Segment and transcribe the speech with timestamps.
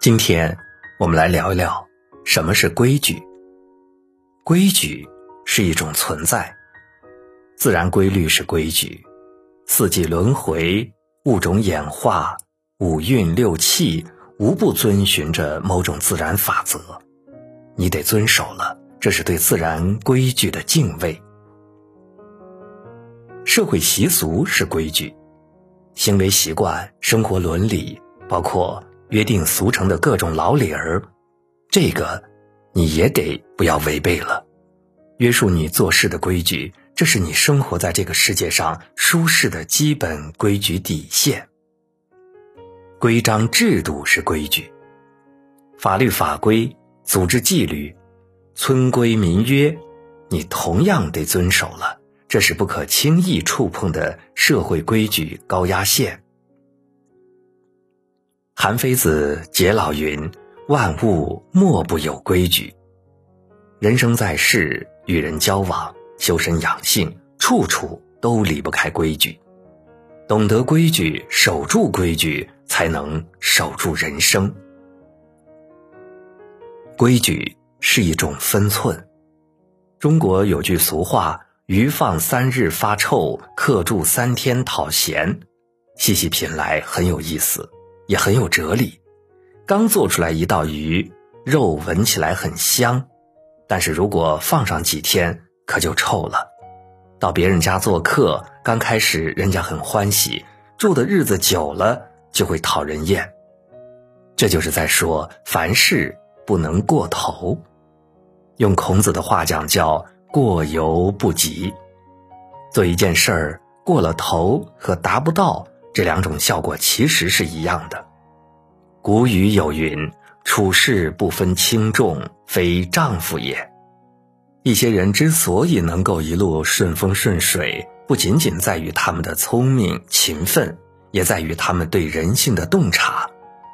[0.00, 0.56] 今天
[0.98, 1.86] 我们来聊一聊
[2.24, 3.22] 什么是规矩。
[4.42, 5.06] 规矩
[5.44, 6.56] 是一种存在，
[7.54, 9.04] 自然规律是规矩，
[9.66, 10.90] 四季轮回、
[11.26, 12.38] 物种演化、
[12.78, 14.06] 五运六气，
[14.38, 16.80] 无不遵循着某种自然法则。
[17.76, 21.20] 你得遵守了，这是对自然规矩的敬畏。
[23.44, 25.14] 社会习俗是规矩，
[25.94, 31.02] 行为习惯、生活伦理，包括约定俗成的各种老理儿，
[31.68, 32.22] 这个
[32.72, 34.46] 你也得不要违背了。
[35.18, 41.48] 约束你做事的规矩，这是你生活在这个世界上舒适的基本规矩底线。
[43.00, 44.72] 规章制度是规矩，
[45.76, 47.96] 法律法规、组织纪律、
[48.54, 49.76] 村规民约，
[50.28, 51.98] 你同样得遵守了。
[52.28, 56.22] 这是不可轻易触碰的社会规矩高压线。
[58.62, 60.30] 韩非子解老云
[60.68, 62.74] ：“万物莫不有规矩。”
[63.80, 69.40] 人生在世，与人交往、修身养性，处处都离不开规矩。
[70.28, 74.54] 懂得规矩，守住规矩，才能守住人生。
[76.98, 79.08] 规矩是一种分寸。
[79.98, 81.46] 中国有句俗话。
[81.64, 85.40] 鱼放三日发臭，客住三天讨嫌。
[85.96, 87.70] 细细品来很有意思，
[88.10, 89.00] 也很有哲理。
[89.64, 91.12] 刚做出来一道鱼，
[91.46, 93.06] 肉闻起来很香，
[93.68, 96.48] 但是如果放上几天，可就臭了。
[97.20, 100.44] 到别人家做客，刚开始人家很欢喜，
[100.76, 103.32] 住的日子久了就会讨人厌。
[104.34, 107.56] 这就是在说，凡事不能过头。
[108.56, 110.04] 用孔子的话讲，叫。
[110.32, 111.74] 过犹不及，
[112.72, 118.04] 做一件事儿过了头和达不到这两种效果其实是一样的。
[119.02, 120.10] 古语有云
[120.44, 123.68] ：“处事不分轻重，非丈夫也。”
[124.62, 130.76] 一些人之所以能够一路顺风顺水，不仅仅在于他们的聪明勤奋，
[131.12, 133.28] 也在于他们对人性的洞察。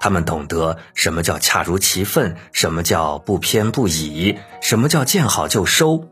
[0.00, 6.08] 他们懂得什么叫恰如其分，什么叫不偏不倚，什么叫见好就收。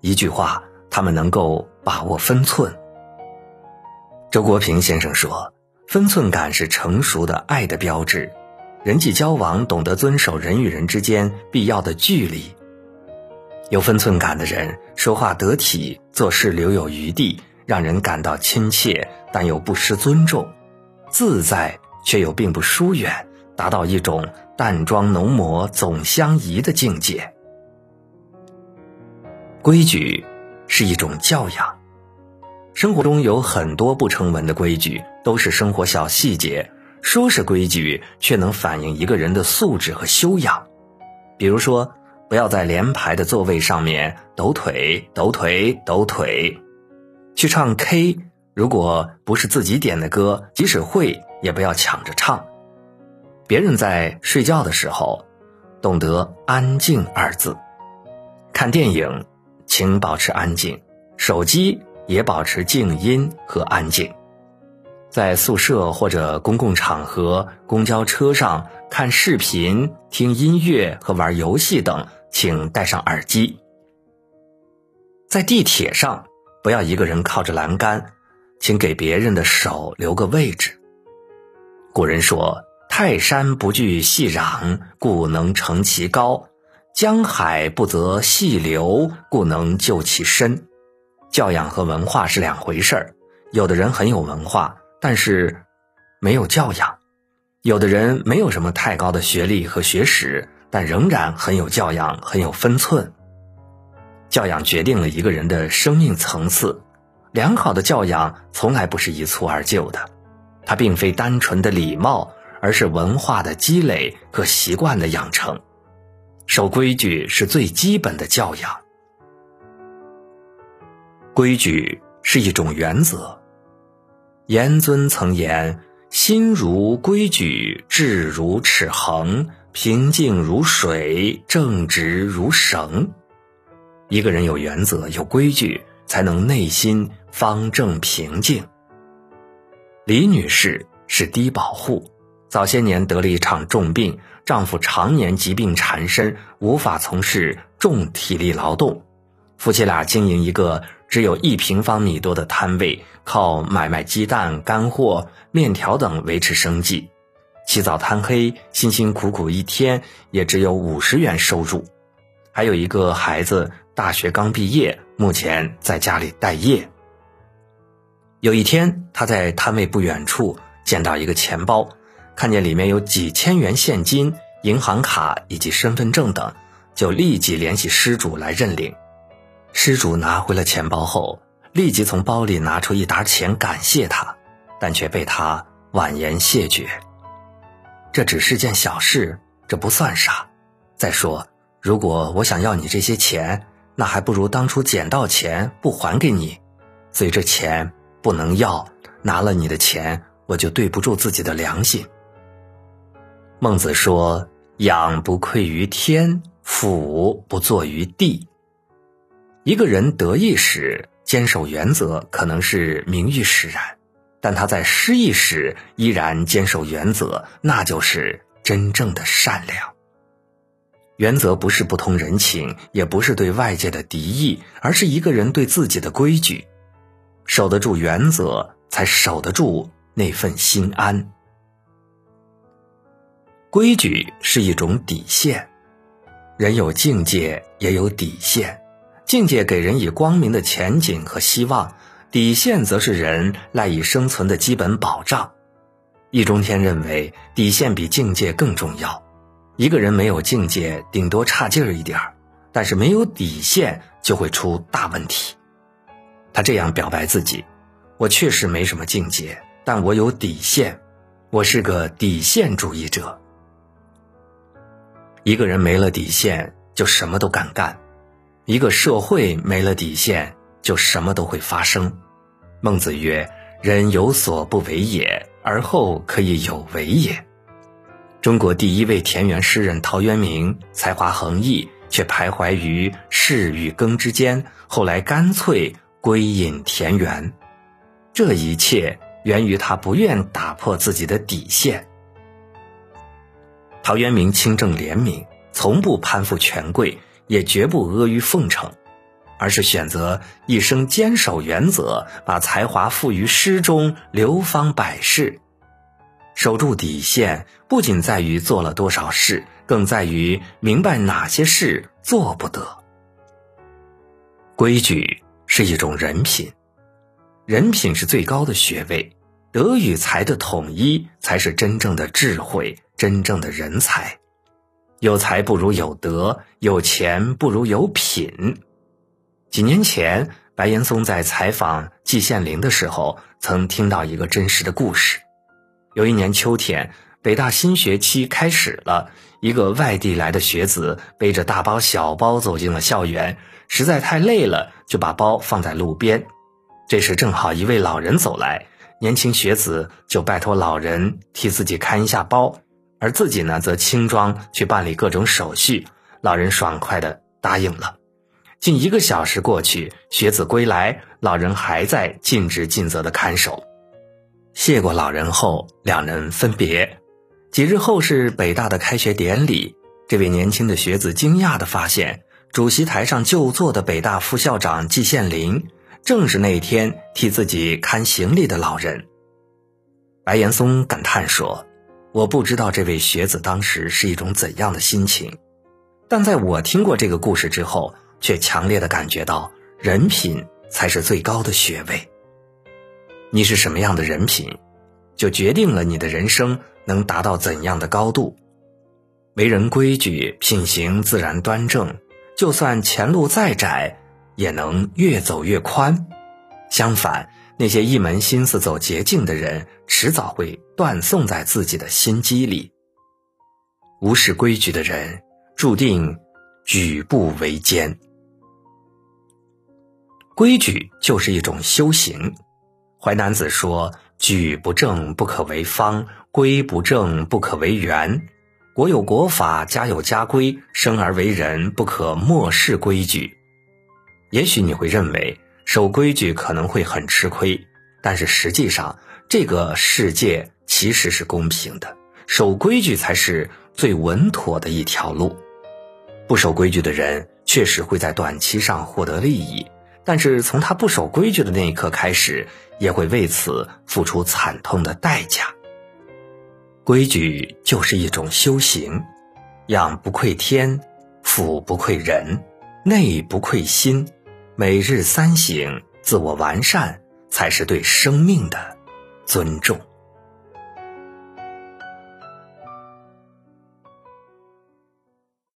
[0.00, 2.72] 一句话，他们能够把握分寸。
[4.34, 5.54] 周国平先生说
[5.86, 8.32] ：“分寸感是成熟的爱的标志。
[8.82, 12.52] 人际交往懂得遵守人与人之间必要的距离。
[13.70, 20.50] 有分寸感的人，说话得体，做事留有余地，让人感到亲切，但又不失尊重，
[21.08, 27.32] 自在却又并不疏远，达到一种淡妆浓抹总相宜的境界。”
[29.62, 30.26] 规矩
[30.66, 31.73] 是一种教养，
[32.74, 36.70] 生活中有很多不成文的规矩，都是生活小细节。
[37.02, 40.66] 说是规矩，却能反映一个人的素质和修养。
[41.38, 41.94] 比如说，
[42.28, 46.58] 不要在连排的座位上面抖腿、抖腿、抖腿。
[47.36, 48.18] 去唱 K，
[48.54, 52.46] 如果不是自己点的歌，即使会，也不要抢着唱。
[53.46, 55.26] 别人在睡觉的时候，
[55.80, 57.56] 懂得“安静”二字。
[58.52, 59.24] 看电影。
[59.66, 60.82] 请保持安静，
[61.16, 64.12] 手机也保持静音和安静。
[65.10, 73.56] 在宿舍或者公共场合、公交车上看视频、听音乐和玩游戏等，请戴上耳机。
[75.28, 76.24] 在地铁上，
[76.62, 78.04] 不要一个人靠着栏杆，
[78.58, 80.70] 请给别人的手留个位置。
[81.92, 82.60] 古人说
[82.90, 86.48] ：“泰山不惧细壤，故能成其高。”
[86.94, 90.68] 江海不择细流，故能就其深。
[91.34, 93.12] 教养和文化是两回事儿。
[93.50, 95.64] 有的人很有文化，但是
[96.20, 96.94] 没有教养；
[97.62, 103.12] 有的人没有什么太高的学历和学识，但仍然很有教养，很有分寸。
[104.28, 106.80] 教养决定了一个人的生命层次。
[107.32, 110.08] 良好的教养从来不是一蹴而就的，
[110.64, 115.60] 它并非单纯的礼貌，而是文化的积累和习惯的养成。
[116.46, 118.83] 守规矩是最基本的教养。
[121.34, 123.36] 规矩是一种原则。
[124.46, 133.10] 严尊曾言：“心如规矩，志如尺衡，平静如水，正直如绳。”
[134.08, 138.64] 一个人有原则、有规矩，才能内心方正平静。
[140.04, 142.08] 李女士是低保户，
[142.48, 144.18] 早些年得了一场重病。
[144.44, 149.02] 丈夫常年疾病缠身，无法从事重体力劳动。
[149.56, 157.08] 夫妻俩经营一个只有一平方米多的摊位，靠买卖鸡蛋、干货、面条等维持生计。
[157.66, 161.84] 起早贪黑，辛辛苦苦一天也只有五十元收入。
[162.52, 166.88] 还有一个孩子大学刚毕业，目前在家里待业。
[168.40, 171.88] 有一天，他在摊位不远处见到一个钱包，
[172.36, 176.54] 看见里面有几千元现金、银行卡以及身份证等，
[176.94, 178.94] 就立即联系失主来认领。
[179.76, 181.42] 失主拿回了钱包后，
[181.72, 184.36] 立即从包里拿出一沓钱感谢他，
[184.80, 186.88] 但却被他婉言谢绝。
[188.12, 190.46] 这只是件小事，这不算啥。
[190.96, 191.48] 再说，
[191.82, 193.66] 如果我想要你这些钱，
[193.96, 196.60] 那还不如当初捡到钱不还给你。
[197.10, 197.92] 所以这钱
[198.22, 198.88] 不能要，
[199.22, 202.06] 拿了你的钱，我就对不住自己的良心。
[203.58, 204.48] 孟子说
[204.78, 208.48] ：“养不愧于天，俯不作于地。”
[209.64, 213.96] 一个人得意时坚守原则，可能是名誉使然；
[214.42, 219.94] 但他在失意时依然坚守原则，那就是真正的善良。
[221.16, 226.66] 原则不是不通人情，也不是对外界的敌意，而是一个人对自己的规矩。
[227.46, 231.32] 守得住原则，才守得住那份心安。
[233.70, 235.70] 规矩是一种底线，
[236.58, 238.82] 人有境界，也有底线。
[239.26, 241.96] 境界给人以光明的前景和希望，
[242.30, 245.52] 底线则是人赖以生存的基本保障。
[246.30, 249.22] 易中天认为，底线比境界更重要。
[249.76, 252.34] 一个人没有境界，顶多差劲儿一点儿，
[252.70, 255.56] 但是没有底线就会出大问题。
[256.52, 257.64] 他这样表白自己
[258.18, 261.00] ：“我确实没什么境界，但我有底线，
[261.50, 263.40] 我是个底线主义者。”
[265.42, 267.98] 一个人没了底线，就什么都敢干。
[268.66, 272.16] 一个社会没了底线，就什么都会发生。
[272.80, 273.50] 孟子曰
[273.82, 277.44] ：“人有所不为也，而后可以有为也。”
[278.40, 287.52] 中国第一位田园诗人陶渊明才华横溢，却徘徊于仕与耕之间，后来干脆归隐田园。
[288.32, 292.06] 这一切源于他不愿打破自己的底线。
[294.02, 297.18] 陶渊明清正廉明，从不攀附权贵。
[297.46, 298.92] 也绝不阿谀奉承，
[299.58, 305.60] 而是选择一生坚守原则，把才华付于诗中，流芳百世。
[306.54, 312.98] 守住底线，不仅在于做了多少事，更在于明白哪些事做不得。
[314.76, 316.72] 规矩是一种人品，
[317.66, 319.36] 人品是最高的学位，
[319.72, 324.38] 德与才的统一才是真正的智慧，真正的人才。
[325.24, 328.82] 有才不如有德，有钱不如有品。
[329.70, 335.38] 几年前，白岩松在采访季羡林的时候，曾听到一个真实的故事。
[336.12, 339.30] 有一年秋天，北大新学期开始了，
[339.62, 343.56] 一个外地来的学子背着大包小包走进了校园，
[343.88, 346.44] 实在太累了，就把包放在路边。
[347.08, 348.88] 这时正好一位老人走来，
[349.22, 352.78] 年轻学子就拜托老人替自己看一下包。
[353.24, 356.06] 而自己呢，则轻装去办理各种手续。
[356.42, 358.18] 老人爽快地答应了。
[358.80, 363.82] 近一个小时过去，学子归来，老人还在尽职尽责地看守。
[364.74, 367.18] 谢过老人后，两人分别。
[367.72, 369.96] 几日后是北大的开学典礼，
[370.28, 375.88] 这位年轻的学子惊讶地发现，主席台上就坐的北大副校长季羡林，
[376.22, 379.24] 正是那天替自己看行李的老人。
[380.44, 381.86] 白岩松感叹说。
[382.34, 385.56] 我不知道这位学子当时是一种怎样的心情，
[386.28, 392.28] 但在我听过这个故事之后，却强烈的感觉到人品才是最高的学位。
[393.50, 394.78] 你是什么样的人品，
[395.36, 398.56] 就决定了你的人生能达到怎样的高度。
[399.54, 402.16] 为人规矩，品行自然端正，
[402.56, 404.18] 就算前路再窄，
[404.56, 406.26] 也能越走越宽。
[406.90, 407.48] 相反。
[407.76, 412.92] 那些一门心思走捷径的人，迟早会断送在自己的心机里。
[414.20, 415.42] 无视规矩的人，
[415.76, 416.38] 注定
[416.84, 418.16] 举步维艰。
[420.54, 422.54] 规矩就是一种修行。
[423.20, 428.46] 淮南子说：“矩不正，不可为方；规不正，不可为圆。
[428.94, 430.78] 国有国法，家有家规。
[430.92, 433.52] 生而为人，不可漠视规矩。”
[434.52, 435.58] 也许你会认为。
[435.84, 437.86] 守规矩可能会很吃亏，
[438.22, 445.56] 但是实际上，这个世界其实是公平的，守规矩才是最稳妥的一条路。
[446.46, 449.86] 不守规矩的人确实会在短期上获得利益，
[450.24, 452.66] 但是从他不守规矩的那一刻开始，
[452.98, 455.74] 也会为此付出惨痛的代价。
[457.04, 459.22] 规矩就是一种修行，
[459.88, 461.00] 养不愧天，
[461.42, 462.62] 俯不愧人，
[463.04, 464.26] 内不愧心。
[464.76, 468.96] 每日三省，自我完善，才是对生命的
[469.46, 470.00] 尊重。